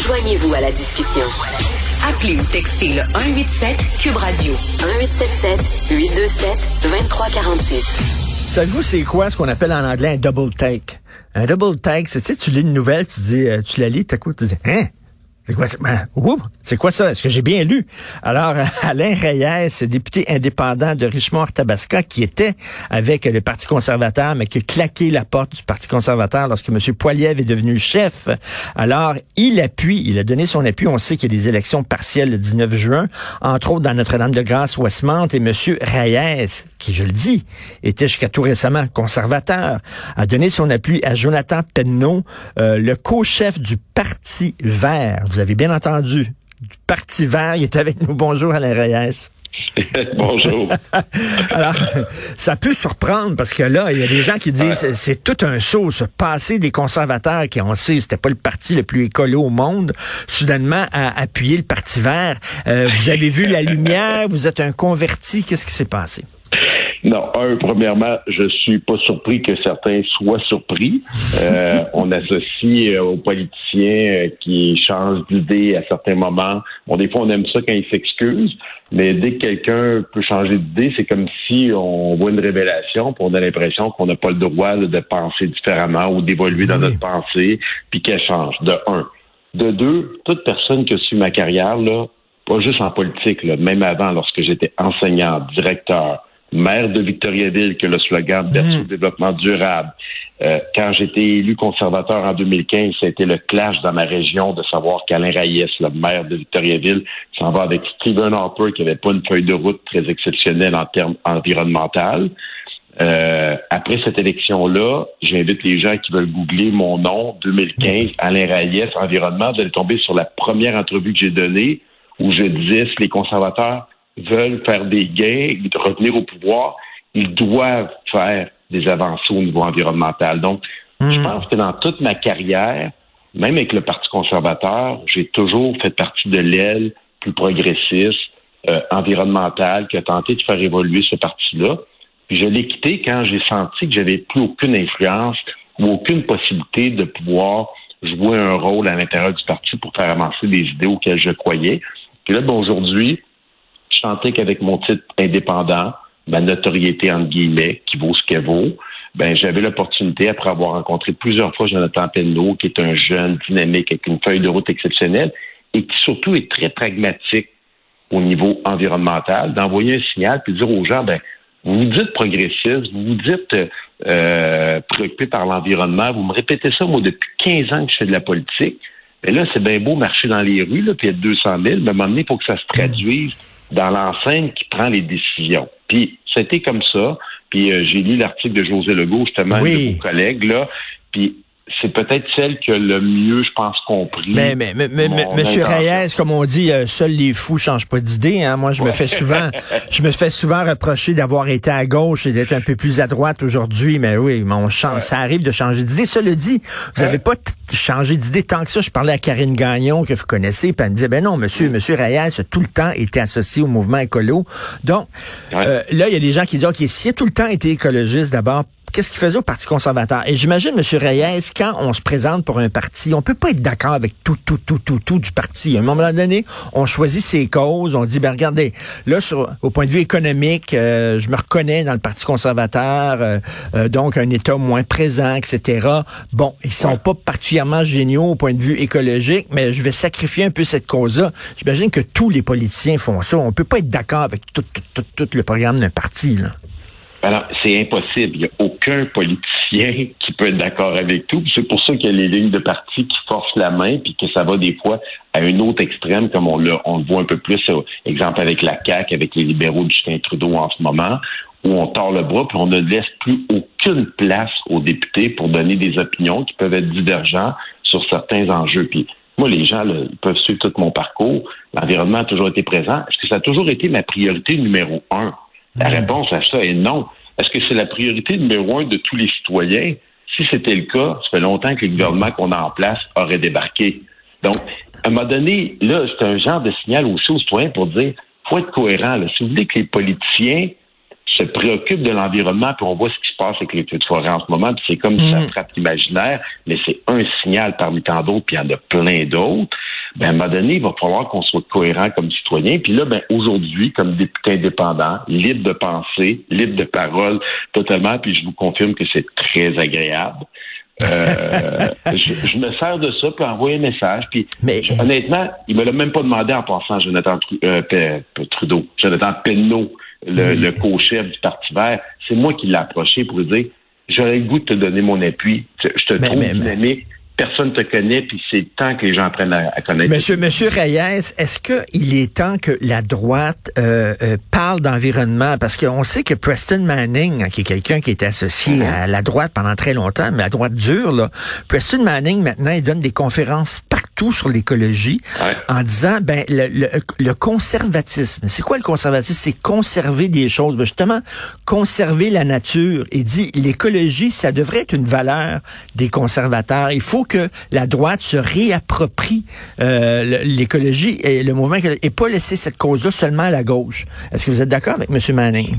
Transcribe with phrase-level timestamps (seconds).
[0.00, 1.22] Joignez-vous à la discussion.
[2.08, 6.48] Appelez ou textez le 187 Cube Radio 1877 827
[6.82, 7.84] 2346.
[8.50, 10.98] Savez-vous c'est quoi ce qu'on appelle en anglais un double take?
[11.34, 14.06] Un double take, c'est tu tu lis une nouvelle, tu dis, euh, tu la lis,
[14.06, 14.84] tu tu dis, hein?
[15.48, 15.78] C'est quoi, ça?
[15.80, 16.06] Ben,
[16.62, 17.10] c'est quoi ça?
[17.10, 17.86] Est-ce que j'ai bien lu?
[18.22, 22.52] Alors, Alain Reyes, député indépendant de Richmond-Arthabasca, qui était
[22.90, 26.78] avec le Parti conservateur, mais qui a claqué la porte du Parti conservateur lorsque M.
[26.92, 28.28] Poiliev est devenu chef.
[28.76, 30.86] Alors, il appuie, il a donné son appui.
[30.86, 33.06] On sait qu'il y a des élections partielles le 19 juin,
[33.40, 35.52] entre autres dans Notre-Dame-de-Grâce, Westmont, et M.
[35.80, 37.46] Reyes, qui, je le dis,
[37.82, 39.80] était jusqu'à tout récemment conservateur,
[40.14, 42.22] a donné son appui à Jonathan Penneau,
[42.58, 45.24] euh, le co-chef du Parti vert.
[45.40, 46.32] Avez bien entendu.
[46.60, 48.14] Du Parti vert, il est avec nous.
[48.14, 49.28] Bonjour, Alain Reyes.
[50.16, 50.72] Bonjour.
[51.50, 51.74] Alors,
[52.36, 55.36] ça peut surprendre parce que là, il y a des gens qui disent c'est tout
[55.44, 59.04] un saut, ce passé des conservateurs qui, on sait, c'était pas le parti le plus
[59.04, 59.92] écolo au monde,
[60.26, 62.38] soudainement à appuyer le Parti vert.
[62.66, 66.24] Euh, vous avez vu la lumière, vous êtes un converti, qu'est-ce qui s'est passé?
[67.04, 71.02] Non, un, premièrement, je suis pas surpris que certains soient surpris.
[71.42, 76.62] Euh, on associe euh, aux politiciens euh, qui changent d'idée à certains moments.
[76.86, 78.56] Bon, des fois, on aime ça quand ils s'excusent,
[78.90, 83.24] mais dès que quelqu'un peut changer d'idée, c'est comme si on voit une révélation, puis
[83.24, 86.98] on a l'impression qu'on n'a pas le droit de penser différemment ou d'évoluer dans notre
[86.98, 87.60] pensée,
[87.90, 88.56] puis qu'elle change.
[88.62, 89.06] De un.
[89.54, 92.06] De deux, toute personne qui a su ma carrière, là,
[92.46, 97.86] pas juste en politique, là, même avant, lorsque j'étais enseignant, directeur, maire de Victoriaville, que
[97.86, 98.84] le slogan de mmh.
[98.86, 99.92] développement durable.
[100.40, 104.52] Euh, quand j'étais élu conservateur en 2015, ça a été le clash dans ma région
[104.52, 107.04] de savoir qu'Alain Reyes, le maire de Victoriaville,
[107.36, 110.86] s'en va avec Stephen Harper, qui n'avait pas une feuille de route très exceptionnelle en
[110.86, 112.30] termes environnementaux.
[113.00, 118.90] Euh, après cette élection-là, j'invite les gens qui veulent googler mon nom, 2015, Alain Reyes,
[118.96, 121.80] environnement, vous allez tomber sur la première entrevue que j'ai donnée
[122.18, 126.76] où je disais si les conservateurs veulent faire des gains, revenir au pouvoir,
[127.14, 130.40] ils doivent faire des avancées au niveau environnemental.
[130.40, 130.62] Donc,
[131.00, 131.22] je hmm.
[131.22, 132.90] pense que dans toute ma carrière,
[133.34, 138.18] même avec le Parti conservateur, j'ai toujours fait partie de l'aile plus progressiste,
[138.68, 141.78] euh, environnementale, qui a tenté de faire évoluer ce parti-là.
[142.26, 145.36] Puis je l'ai quitté quand j'ai senti que j'avais plus aucune influence
[145.78, 147.68] ou aucune possibilité de pouvoir
[148.02, 151.80] jouer un rôle à l'intérieur du parti pour faire avancer des idées auxquelles je croyais.
[152.24, 153.20] Puis là, ben, aujourd'hui,
[153.90, 155.94] je sentais qu'avec mon titre indépendant,
[156.26, 158.76] ma notoriété entre guillemets, qui vaut ce qu'elle vaut,
[159.14, 163.90] ben j'avais l'opportunité, après avoir rencontré plusieurs fois Jonathan Penneau, qui est un jeune, dynamique,
[163.92, 165.32] avec une feuille de route exceptionnelle,
[165.74, 167.48] et qui surtout est très pragmatique
[168.10, 171.20] au niveau environnemental, d'envoyer un signal puis de dire aux gens, ben
[171.64, 173.56] vous vous dites progressiste, vous vous dites
[174.06, 178.06] euh, préoccupé par l'environnement, vous me répétez ça, moi, depuis 15 ans que je fais
[178.06, 178.78] de la politique,
[179.24, 181.90] mais là, c'est bien beau marcher dans les rues, là, puis a 200 000, mais
[181.90, 183.36] à faut que ça se traduise
[183.70, 185.68] dans l'enceinte qui prend les décisions.
[185.88, 187.18] Puis c'était comme ça.
[187.50, 190.68] Puis euh, j'ai lu l'article de José Legault, justement, de vos collègues, là.
[191.12, 191.36] Puis
[191.80, 194.32] c'est peut-être celle que le mieux, je pense, compris.
[194.34, 198.00] Mais, mais, mais, mais Monsieur Reyes, comme on dit, euh, seuls les fous changent pas
[198.00, 198.42] d'idée.
[198.42, 198.56] Hein?
[198.56, 199.50] Moi, je me fais souvent,
[199.90, 203.06] je me fais souvent reprocher d'avoir été à gauche et d'être un peu plus à
[203.06, 203.98] droite aujourd'hui.
[203.98, 206.06] Mais oui, mon change, ça arrive de changer d'idée.
[206.06, 206.60] Cela dit,
[206.96, 207.34] vous n'avez pas
[207.72, 208.80] changé d'idée tant que ça.
[208.80, 211.68] Je parlais à Karine Gagnon, que vous connaissez, puis elle me disait, ben non, monsieur,
[211.68, 214.44] monsieur Reyes a tout le temps été associé au mouvement écolo.
[214.84, 215.08] Donc,
[215.52, 217.46] euh, là, il y a des gens qui disent, OK, s'il a tout le temps
[217.46, 220.22] été écologiste, d'abord, qu'est-ce qu'il faisait au Parti conservateur?
[220.26, 220.82] Et j'imagine, M.
[220.98, 224.36] Reyes, quand on se présente pour un parti, on peut pas être d'accord avec tout,
[224.44, 225.76] tout, tout, tout, tout du parti.
[225.76, 228.72] À un moment donné, on choisit ses causes, on dit, ben regardez,
[229.06, 233.18] là, sur, au point de vue économique, euh, je me reconnais dans le Parti conservateur,
[233.20, 233.38] euh,
[233.74, 235.88] euh, donc un État moins présent, etc.
[236.32, 240.44] Bon, ils sont pas particulièrement géniaux au point de vue écologique, mais je vais sacrifier
[240.44, 241.32] un peu cette cause-là.
[241.56, 243.38] J'imagine que tous les politiciens font ça.
[243.38, 246.52] On peut pas être d'accord avec tout, tout, tout, tout le programme d'un parti, là.
[247.22, 248.36] Alors, c'est impossible.
[248.36, 251.42] Il n'y a aucun politicien qui peut être d'accord avec tout.
[251.54, 254.14] C'est pour ça qu'il y a les lignes de parti qui forcent la main, puis
[254.14, 255.00] que ça va des fois
[255.34, 256.72] à un autre extrême, comme on le,
[257.08, 260.54] voit un peu plus, euh, exemple avec la CAQ, avec les libéraux de Justin Trudeau
[260.54, 261.18] en ce moment,
[261.64, 265.48] où on tord le bras, puis on ne laisse plus aucune place aux députés pour
[265.48, 268.86] donner des opinions qui peuvent être divergentes sur certains enjeux.
[268.86, 269.06] Puis
[269.38, 269.84] moi, les gens
[270.20, 271.48] peuvent suivre tout mon parcours.
[271.74, 273.04] L'environnement a toujours été présent.
[273.08, 275.34] Est-ce que ça a toujours été ma priorité numéro un?
[275.78, 277.06] La réponse à ça est non.
[277.38, 279.94] Est-ce que c'est la priorité numéro un de tous les citoyens?
[280.36, 283.38] Si c'était le cas, ça fait longtemps que le gouvernement qu'on a en place aurait
[283.38, 284.02] débarqué.
[284.42, 284.56] Donc,
[285.04, 288.14] à un moment donné, là, c'est un genre de signal aussi aux citoyens pour dire
[288.48, 289.16] faut être cohérent.
[289.16, 289.26] Là.
[289.36, 290.68] Si vous voulez que les politiciens
[291.36, 294.04] se préoccupe de l'environnement, puis on voit ce qui se passe avec les feux de
[294.04, 295.48] forêt en ce moment, puis c'est comme si ça mm.
[295.48, 299.24] frappe l'imaginaire, mais c'est un signal parmi tant d'autres, puis il y en a plein
[299.26, 299.76] d'autres.
[300.16, 302.78] Ben, à un moment donné, il va falloir qu'on soit cohérent comme citoyen.
[302.78, 307.40] Puis là, ben, aujourd'hui, comme député indépendant, libre de penser, libre de parole
[307.72, 310.44] totalement, puis je vous confirme que c'est très agréable.
[311.04, 314.24] Euh, je, me sers de ça pour envoyer un message.
[314.30, 314.82] Puis mais...
[314.98, 318.20] honnêtement, il me l'a même pas demandé en passant Jonathan euh,
[318.50, 319.92] Trudeau, Jonathan Penneau
[320.26, 323.66] le, le co-chef du Parti vert, c'est moi qui l'ai approché pour lui dire
[324.08, 325.66] j'aurais le goût de te donner mon appui.
[325.82, 327.06] Je te trouve dynamique
[327.38, 330.10] personne te connaît, puis c'est temps que les gens apprennent à, connaître.
[330.10, 335.56] Monsieur, Monsieur Reyes, est-ce qu'il est temps que la droite euh, euh, parle d'environnement?
[335.56, 338.92] Parce qu'on sait que Preston Manning, hein, qui est quelqu'un qui était associé mm-hmm.
[338.92, 341.30] à la droite pendant très longtemps, mais la droite dure, là,
[341.68, 345.20] Preston Manning, maintenant, il donne des conférences partout sur l'écologie
[345.68, 346.88] en disant, ben, le,
[347.18, 348.46] le, conservatisme.
[348.48, 349.38] C'est quoi le conservatisme?
[349.40, 350.76] C'est conserver des choses.
[350.76, 351.20] Ben, justement,
[351.64, 353.04] conserver la nature.
[353.12, 355.60] Il dit, l'écologie, ça devrait être une valeur
[355.94, 356.90] des conservateurs.
[356.90, 359.44] Il faut que la droite se réapproprie
[359.80, 364.04] euh, l'écologie et le mouvement et pas laisser cette cause-là seulement à la gauche.
[364.32, 365.34] Est-ce que vous êtes d'accord avec M.
[365.34, 365.78] Manning?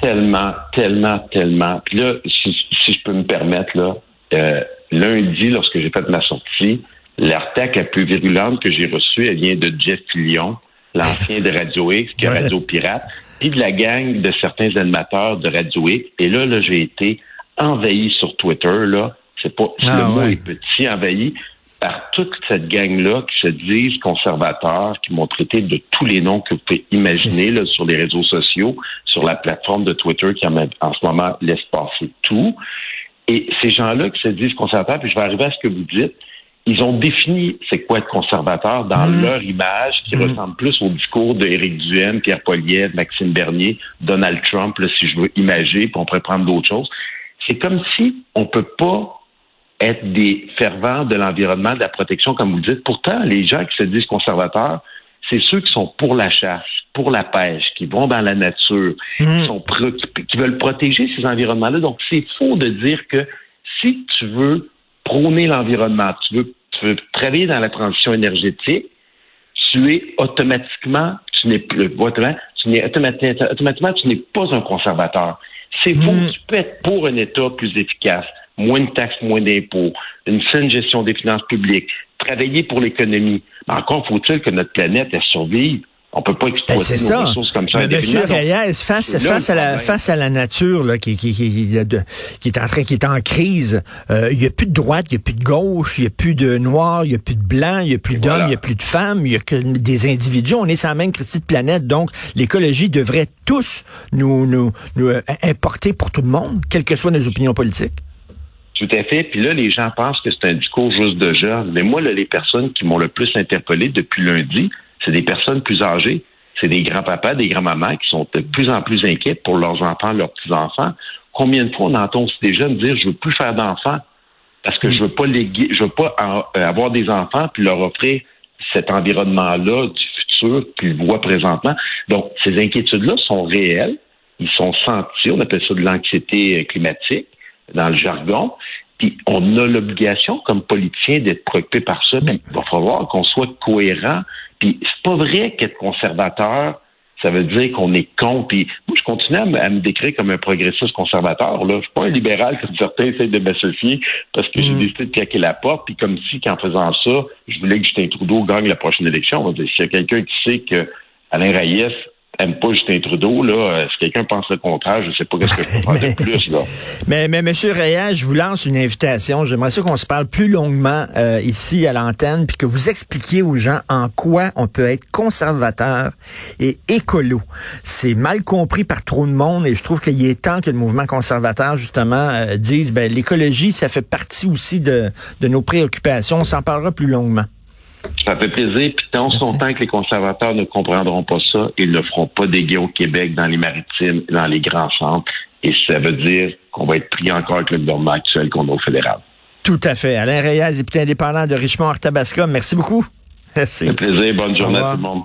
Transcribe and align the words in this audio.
Tellement, 0.00 0.52
tellement, 0.74 1.18
tellement. 1.32 1.80
Puis 1.84 1.98
là, 1.98 2.12
si, 2.26 2.92
je 2.92 2.98
peux 3.04 3.12
me 3.12 3.24
permettre, 3.24 3.70
là, 3.74 3.94
euh, 4.34 4.60
lundi, 4.90 5.50
lorsque 5.50 5.78
j'ai 5.78 5.90
fait 5.90 6.08
ma 6.08 6.20
sortie, 6.22 6.82
l'attaque 7.18 7.76
la 7.76 7.84
plus 7.84 8.04
virulente 8.04 8.60
que 8.60 8.72
j'ai 8.72 8.86
reçue, 8.86 9.26
elle 9.26 9.36
vient 9.36 9.54
de 9.54 9.72
Jeff 9.78 10.00
Lyon, 10.14 10.56
l'ancien 10.94 11.40
de 11.40 11.50
Radio 11.50 11.92
X, 11.92 12.12
qui 12.14 12.24
est 12.24 12.28
Radio 12.28 12.60
Pirate, 12.60 13.04
puis 13.40 13.50
de 13.50 13.58
la 13.58 13.72
gang 13.72 14.20
de 14.20 14.32
certains 14.40 14.74
animateurs 14.76 15.38
de 15.38 15.48
Radio 15.48 15.88
X. 15.88 16.06
Et 16.18 16.28
là, 16.28 16.46
là 16.46 16.60
j'ai 16.60 16.82
été 16.82 17.20
envahi 17.58 18.10
sur 18.10 18.36
Twitter, 18.36 18.86
là, 18.86 19.16
c'est 19.42 19.54
pas 19.54 19.66
ah, 19.86 19.98
le 19.98 20.04
mot 20.08 20.22
est 20.22 20.42
petit, 20.42 20.88
envahi 20.88 21.34
par 21.80 22.10
toute 22.12 22.32
cette 22.48 22.68
gang-là 22.68 23.22
qui 23.28 23.40
se 23.42 23.48
disent 23.48 23.98
conservateurs, 23.98 24.98
qui 25.02 25.12
m'ont 25.12 25.26
traité 25.26 25.60
de 25.60 25.78
tous 25.90 26.06
les 26.06 26.22
noms 26.22 26.40
que 26.40 26.54
vous 26.54 26.60
pouvez 26.64 26.84
imaginer 26.90 27.50
là, 27.50 27.66
sur 27.66 27.84
les 27.84 27.96
réseaux 27.96 28.22
sociaux, 28.22 28.74
sur 29.04 29.22
la 29.22 29.34
plateforme 29.34 29.84
de 29.84 29.92
Twitter 29.92 30.32
qui 30.32 30.46
en, 30.46 30.56
en 30.56 30.94
ce 30.94 31.04
moment 31.04 31.36
laisse 31.42 31.62
passer 31.70 32.10
tout. 32.22 32.56
Et 33.28 33.50
ces 33.60 33.70
gens-là 33.70 34.08
qui 34.08 34.20
se 34.20 34.28
disent 34.28 34.54
conservateurs, 34.54 34.98
puis 35.00 35.10
je 35.10 35.14
vais 35.14 35.22
arriver 35.22 35.44
à 35.44 35.50
ce 35.50 35.58
que 35.62 35.72
vous 35.72 35.84
dites, 35.84 36.14
ils 36.66 36.82
ont 36.82 36.98
défini 36.98 37.58
c'est 37.68 37.80
quoi 37.80 37.98
être 37.98 38.08
conservateur 38.08 38.84
dans 38.86 39.06
mmh. 39.06 39.22
leur 39.22 39.42
image 39.42 40.02
qui 40.04 40.16
mmh. 40.16 40.22
ressemble 40.22 40.56
plus 40.56 40.80
au 40.80 40.88
discours 40.88 41.34
d'Éric 41.34 41.76
Duhem, 41.78 42.20
Pierre 42.20 42.40
Poilievre, 42.40 42.94
Maxime 42.94 43.32
Bernier, 43.32 43.78
Donald 44.00 44.40
Trump, 44.50 44.78
là, 44.78 44.88
si 44.98 45.06
je 45.06 45.20
veux 45.20 45.30
imager, 45.36 45.80
puis 45.80 45.92
on 45.96 46.04
pourrait 46.04 46.20
prendre 46.20 46.46
d'autres 46.46 46.68
choses. 46.68 46.88
C'est 47.46 47.58
comme 47.58 47.82
si 47.96 48.24
on 48.34 48.46
peut 48.46 48.66
pas 48.78 49.20
être 49.80 50.12
des 50.12 50.48
fervents 50.56 51.04
de 51.04 51.16
l'environnement, 51.16 51.74
de 51.74 51.80
la 51.80 51.88
protection, 51.90 52.34
comme 52.34 52.52
vous 52.52 52.60
dites. 52.60 52.82
Pourtant, 52.84 53.20
les 53.24 53.44
gens 53.44 53.64
qui 53.66 53.76
se 53.76 53.82
disent 53.82 54.06
conservateurs, 54.06 54.80
c'est 55.28 55.42
ceux 55.42 55.60
qui 55.60 55.70
sont 55.70 55.92
pour 55.98 56.14
la 56.14 56.30
chasse, 56.30 56.64
pour 56.94 57.10
la 57.10 57.24
pêche, 57.24 57.64
qui 57.76 57.84
vont 57.84 58.06
dans 58.06 58.20
la 58.20 58.34
nature, 58.34 58.94
qui, 59.18 59.24
mmh. 59.24 59.44
sont 59.46 59.62
qui 60.30 60.36
veulent 60.38 60.56
protéger 60.56 61.10
ces 61.14 61.26
environnements-là. 61.26 61.80
Donc, 61.80 61.98
c'est 62.08 62.24
faux 62.38 62.56
de 62.56 62.68
dire 62.68 63.06
que 63.08 63.26
si 63.80 64.06
tu 64.18 64.26
veux 64.28 64.70
prôner 65.04 65.46
l'environnement, 65.46 66.14
tu 66.26 66.36
veux, 66.36 66.54
tu 66.72 66.86
veux 66.86 66.96
travailler 67.12 67.46
dans 67.46 67.60
la 67.60 67.68
transition 67.68 68.12
énergétique, 68.12 68.86
tu 69.70 69.92
es 69.92 70.14
automatiquement, 70.18 71.16
tu 71.32 71.48
n'es 71.48 71.58
plus, 71.58 71.90
tu 71.90 72.68
n'es 72.68 72.84
automatiquement, 72.84 73.92
tu 73.92 74.08
n'es 74.08 74.16
pas 74.16 74.46
un 74.52 74.60
conservateur. 74.60 75.38
C'est 75.82 75.94
faux. 75.94 76.12
Mmh. 76.12 76.30
Tu 76.32 76.40
peux 76.46 76.56
être 76.56 76.82
pour 76.82 77.06
un 77.06 77.16
État 77.16 77.50
plus 77.50 77.76
efficace 77.76 78.26
moins 78.56 78.80
de 78.80 78.90
taxes, 78.90 79.20
moins 79.22 79.40
d'impôts, 79.40 79.92
une 80.26 80.42
saine 80.52 80.70
gestion 80.70 81.02
des 81.02 81.14
finances 81.14 81.42
publiques, 81.48 81.90
travailler 82.18 82.62
pour 82.62 82.80
l'économie. 82.80 83.42
Mais 83.68 83.74
encore 83.74 84.06
faut-il 84.06 84.40
que 84.40 84.50
notre 84.50 84.72
planète 84.72 85.08
elle 85.12 85.22
survive. 85.22 85.82
On 86.16 86.22
peut 86.22 86.34
pas 86.34 86.46
exploiter 86.46 86.94
ben, 86.94 87.10
nos 87.10 87.26
ressources 87.26 87.50
comme 87.50 87.68
ça. 87.68 87.78
Mais 87.78 87.88
Monsieur 87.88 88.20
Reyes, 88.20 88.72
face, 88.74 89.18
face, 89.18 89.50
à 89.50 89.54
la, 89.56 89.78
face 89.78 90.08
à 90.08 90.14
la 90.14 90.30
nature 90.30 90.84
là, 90.84 90.96
qui, 90.96 91.16
qui, 91.16 91.34
qui, 91.34 91.50
qui, 91.50 92.48
est 92.48 92.58
en 92.58 92.66
train, 92.66 92.84
qui 92.84 92.94
est 92.94 93.04
en 93.04 93.20
crise, 93.20 93.82
euh, 94.10 94.30
il 94.30 94.38
n'y 94.38 94.46
a 94.46 94.50
plus 94.50 94.66
de 94.66 94.72
droite, 94.72 95.06
il 95.10 95.14
n'y 95.14 95.20
a 95.20 95.24
plus 95.24 95.34
de 95.34 95.42
gauche, 95.42 95.98
il 95.98 96.02
n'y 96.02 96.06
a 96.06 96.10
plus 96.10 96.36
de 96.36 96.56
noir, 96.58 97.04
il 97.04 97.08
n'y 97.08 97.14
a 97.16 97.18
plus 97.18 97.34
de 97.34 97.42
blanc, 97.42 97.80
il 97.80 97.88
n'y 97.88 97.94
a 97.94 97.98
plus 97.98 98.18
d'hommes, 98.18 98.42
il 98.42 98.48
n'y 98.48 98.54
a 98.54 98.58
plus 98.58 98.76
de 98.76 98.82
femmes, 98.82 99.26
il 99.26 99.30
n'y 99.30 99.36
a 99.36 99.40
que 99.40 99.56
des 99.56 100.08
individus. 100.08 100.54
On 100.54 100.66
est 100.66 100.76
sur 100.76 100.88
la 100.88 100.94
même 100.94 101.10
petite 101.10 101.46
planète, 101.46 101.88
donc 101.88 102.10
l'écologie 102.36 102.90
devrait 102.90 103.26
tous 103.44 103.84
nous, 104.12 104.46
nous, 104.46 104.72
nous 104.94 105.08
euh, 105.08 105.20
importer 105.42 105.94
pour 105.94 106.12
tout 106.12 106.22
le 106.22 106.28
monde, 106.28 106.62
quelles 106.70 106.84
que 106.84 106.94
soient 106.94 107.10
nos 107.10 107.26
opinions 107.26 107.54
politiques. 107.54 107.94
Tout 108.74 108.88
à 108.90 109.04
fait. 109.04 109.24
Puis 109.24 109.40
là, 109.40 109.52
les 109.52 109.70
gens 109.70 109.90
pensent 109.96 110.20
que 110.20 110.30
c'est 110.30 110.48
un 110.48 110.54
discours 110.54 110.90
juste 110.90 111.16
de 111.16 111.32
jeunes. 111.32 111.70
Mais 111.72 111.82
moi, 111.82 112.00
là, 112.00 112.12
les 112.12 112.24
personnes 112.24 112.72
qui 112.72 112.84
m'ont 112.84 112.98
le 112.98 113.08
plus 113.08 113.30
interpellé 113.36 113.88
depuis 113.88 114.22
lundi, 114.22 114.70
c'est 115.04 115.12
des 115.12 115.22
personnes 115.22 115.62
plus 115.62 115.82
âgées. 115.82 116.24
C'est 116.60 116.68
des 116.68 116.82
grands-papas, 116.82 117.34
des 117.34 117.48
grands-mamans 117.48 117.96
qui 117.96 118.08
sont 118.08 118.26
de 118.32 118.40
plus 118.40 118.70
en 118.70 118.80
plus 118.82 119.04
inquiets 119.04 119.34
pour 119.34 119.56
leurs 119.56 119.82
enfants, 119.82 120.12
leurs 120.12 120.32
petits-enfants. 120.32 120.92
Combien 121.32 121.64
de 121.64 121.74
fois 121.74 121.86
on 121.86 121.94
entend 121.94 122.22
aussi 122.22 122.36
des 122.42 122.54
jeunes 122.54 122.78
dire 122.78 122.96
je 122.96 123.08
veux 123.08 123.14
plus 123.14 123.34
faire 123.34 123.54
d'enfants 123.54 123.98
parce 124.62 124.78
que 124.78 124.90
je 124.90 125.02
veux 125.02 125.10
pas 125.10 125.26
léguer, 125.26 125.68
je 125.72 125.84
veux 125.84 125.90
pas 125.90 126.14
euh, 126.20 126.60
avoir 126.60 126.90
des 126.90 127.10
enfants 127.10 127.48
puis 127.52 127.64
leur 127.64 127.80
offrir 127.80 128.22
cet 128.72 128.90
environnement-là 128.90 129.88
du 129.88 130.04
futur 130.16 130.64
qu'ils 130.78 130.96
voient 130.96 131.20
présentement. 131.20 131.74
Donc, 132.08 132.32
ces 132.42 132.56
inquiétudes-là 132.60 133.14
sont 133.26 133.44
réelles. 133.44 133.98
Ils 134.40 134.48
sont 134.50 134.72
sentis. 134.72 135.30
On 135.30 135.40
appelle 135.40 135.62
ça 135.66 135.74
de 135.74 135.80
l'anxiété 135.80 136.64
climatique 136.66 137.28
dans 137.72 137.88
le 137.88 137.96
jargon. 137.96 138.52
Puis 138.98 139.18
on 139.26 139.56
a 139.58 139.66
l'obligation, 139.66 140.40
comme 140.44 140.62
politicien, 140.62 141.18
d'être 141.20 141.44
préoccupé 141.44 141.80
par 141.80 142.04
ça. 142.04 142.20
Puis 142.20 142.40
il 142.48 142.54
va 142.54 142.62
falloir 142.62 143.06
qu'on 143.08 143.22
soit 143.22 143.48
cohérent. 143.60 144.22
Puis 144.64 144.80
c'est 144.80 145.02
pas 145.02 145.16
vrai 145.16 145.50
qu'être 145.58 145.76
conservateur, 145.76 146.80
ça 147.20 147.28
veut 147.28 147.44
dire 147.44 147.70
qu'on 147.72 147.92
est 147.92 148.08
con. 148.16 148.44
Puis 148.44 148.66
moi, 148.88 148.96
je 148.96 149.02
continue 149.02 149.36
à 149.36 149.68
me, 149.68 149.80
décrire 149.80 150.16
comme 150.16 150.30
un 150.30 150.38
progressiste 150.38 150.94
conservateur. 150.94 151.62
Là. 151.66 151.74
Je 151.76 151.82
suis 151.82 151.92
pas 151.94 152.04
un 152.04 152.08
libéral 152.08 152.58
comme 152.58 152.74
certains 152.78 153.08
essayent 153.08 153.28
de 153.28 153.38
m'associer 153.40 154.00
parce 154.32 154.48
que 154.48 154.62
j'ai 154.62 154.70
mm. 154.70 154.78
décidé 154.78 155.04
de 155.04 155.10
claquer 155.10 155.38
la 155.38 155.52
porte. 155.52 155.84
Puis 155.84 155.96
comme 155.96 156.16
si, 156.30 156.40
qu'en 156.40 156.56
faisant 156.56 156.94
ça, 156.94 157.26
je 157.46 157.58
voulais 157.60 157.78
que 157.78 157.84
Justin 157.84 158.08
Trudeau 158.08 158.44
gagne 158.44 158.66
la 158.66 158.76
prochaine 158.76 159.06
élection. 159.06 159.42
On 159.42 159.48
va 159.48 159.52
dire, 159.52 159.68
s'il 159.68 159.84
y 159.84 159.88
a 159.88 159.90
quelqu'un 159.90 160.22
qui 160.22 160.34
sait 160.46 160.60
que 160.60 160.90
Alain 161.30 161.52
Reyes 161.52 161.94
aime 162.38 162.58
pas 162.58 162.68
Justin 162.72 163.00
Trudeau, 163.00 163.42
là, 163.42 163.54
euh, 163.54 163.86
si 163.92 163.98
quelqu'un 163.98 164.24
pense 164.24 164.48
le 164.50 164.56
contraire, 164.56 165.02
je 165.04 165.12
sais 165.16 165.24
pas 165.24 165.36
ce 165.40 165.56
que 165.56 165.62
je 165.62 165.70
peux 165.70 165.92
faire 165.92 166.10
de 166.10 166.14
plus, 166.22 166.50
là. 166.50 166.60
Mais, 167.06 167.28
mais, 167.28 167.42
Monsieur 167.42 167.72
Reyes, 167.72 168.14
je 168.14 168.26
vous 168.26 168.34
lance 168.34 168.66
une 168.66 168.76
invitation. 168.76 169.44
J'aimerais 169.44 169.70
ça 169.70 169.82
qu'on 169.82 169.96
se 169.96 170.06
parle 170.06 170.26
plus 170.26 170.48
longuement 170.48 171.06
euh, 171.16 171.40
ici 171.42 171.86
à 171.86 171.92
l'antenne, 171.92 172.46
puis 172.46 172.56
que 172.56 172.66
vous 172.66 172.88
expliquiez 172.88 173.42
aux 173.42 173.56
gens 173.56 173.80
en 173.88 174.08
quoi 174.08 174.50
on 174.56 174.66
peut 174.66 174.88
être 174.88 175.10
conservateur 175.10 176.10
et 176.60 176.78
écolo. 176.88 177.40
C'est 177.82 178.14
mal 178.14 178.42
compris 178.42 178.84
par 178.84 179.04
trop 179.04 179.26
de 179.26 179.32
monde 179.32 179.66
et 179.66 179.74
je 179.74 179.82
trouve 179.82 180.00
qu'il 180.00 180.24
est 180.24 180.40
temps 180.40 180.60
que 180.60 180.70
le 180.70 180.76
mouvement 180.76 181.06
conservateur, 181.06 181.76
justement, 181.76 182.28
euh, 182.30 182.56
dise, 182.56 182.92
ben, 182.92 183.12
l'écologie, 183.12 183.72
ça 183.72 183.88
fait 183.88 184.06
partie 184.06 184.46
aussi 184.46 184.80
de, 184.80 185.10
de 185.40 185.48
nos 185.48 185.62
préoccupations. 185.62 186.38
On 186.38 186.44
s'en 186.44 186.62
parlera 186.62 186.92
plus 186.92 187.06
longuement. 187.06 187.44
Ça 188.24 188.36
fait 188.36 188.48
plaisir. 188.48 188.92
Puis 188.96 189.06
tant 189.10 189.30
son 189.30 189.56
temps 189.58 189.72
que 189.72 189.80
les 189.80 189.86
conservateurs 189.86 190.54
ne 190.54 190.64
comprendront 190.64 191.22
pas 191.22 191.38
ça, 191.52 191.68
ils 191.76 191.90
ne 191.90 192.00
feront 192.02 192.26
pas 192.26 192.46
des 192.46 192.64
guets 192.64 192.78
au 192.78 192.88
Québec, 192.88 193.34
dans 193.34 193.46
les 193.46 193.58
maritimes, 193.58 194.22
dans 194.30 194.46
les 194.46 194.60
grands 194.60 194.90
centres. 194.98 195.30
Et 195.62 195.72
ça 195.86 195.98
veut 195.98 196.12
dire 196.12 196.52
qu'on 196.70 196.86
va 196.86 196.96
être 196.96 197.10
pris 197.10 197.30
encore 197.30 197.56
avec 197.56 197.70
le 197.70 197.78
gouvernement 197.78 198.12
actuel 198.12 198.50
qu'on 198.50 198.68
a 198.68 198.72
au 198.72 198.78
fédéral. 198.78 199.18
Tout 199.62 199.80
à 199.82 199.94
fait. 199.94 200.16
Alain 200.16 200.42
Reyes, 200.42 200.76
député 200.76 201.00
indépendant 201.00 201.46
de 201.46 201.54
Richmond-Arthabasca. 201.54 202.46
Merci 202.46 202.76
beaucoup. 202.76 203.06
Merci. 203.56 203.86
Ça 203.86 203.92
fait 203.92 203.96
plaisir. 203.96 204.34
Bonne 204.34 204.56
journée 204.56 204.78
à 204.78 204.92
tout 204.92 204.96
le 204.96 205.02
monde. 205.02 205.22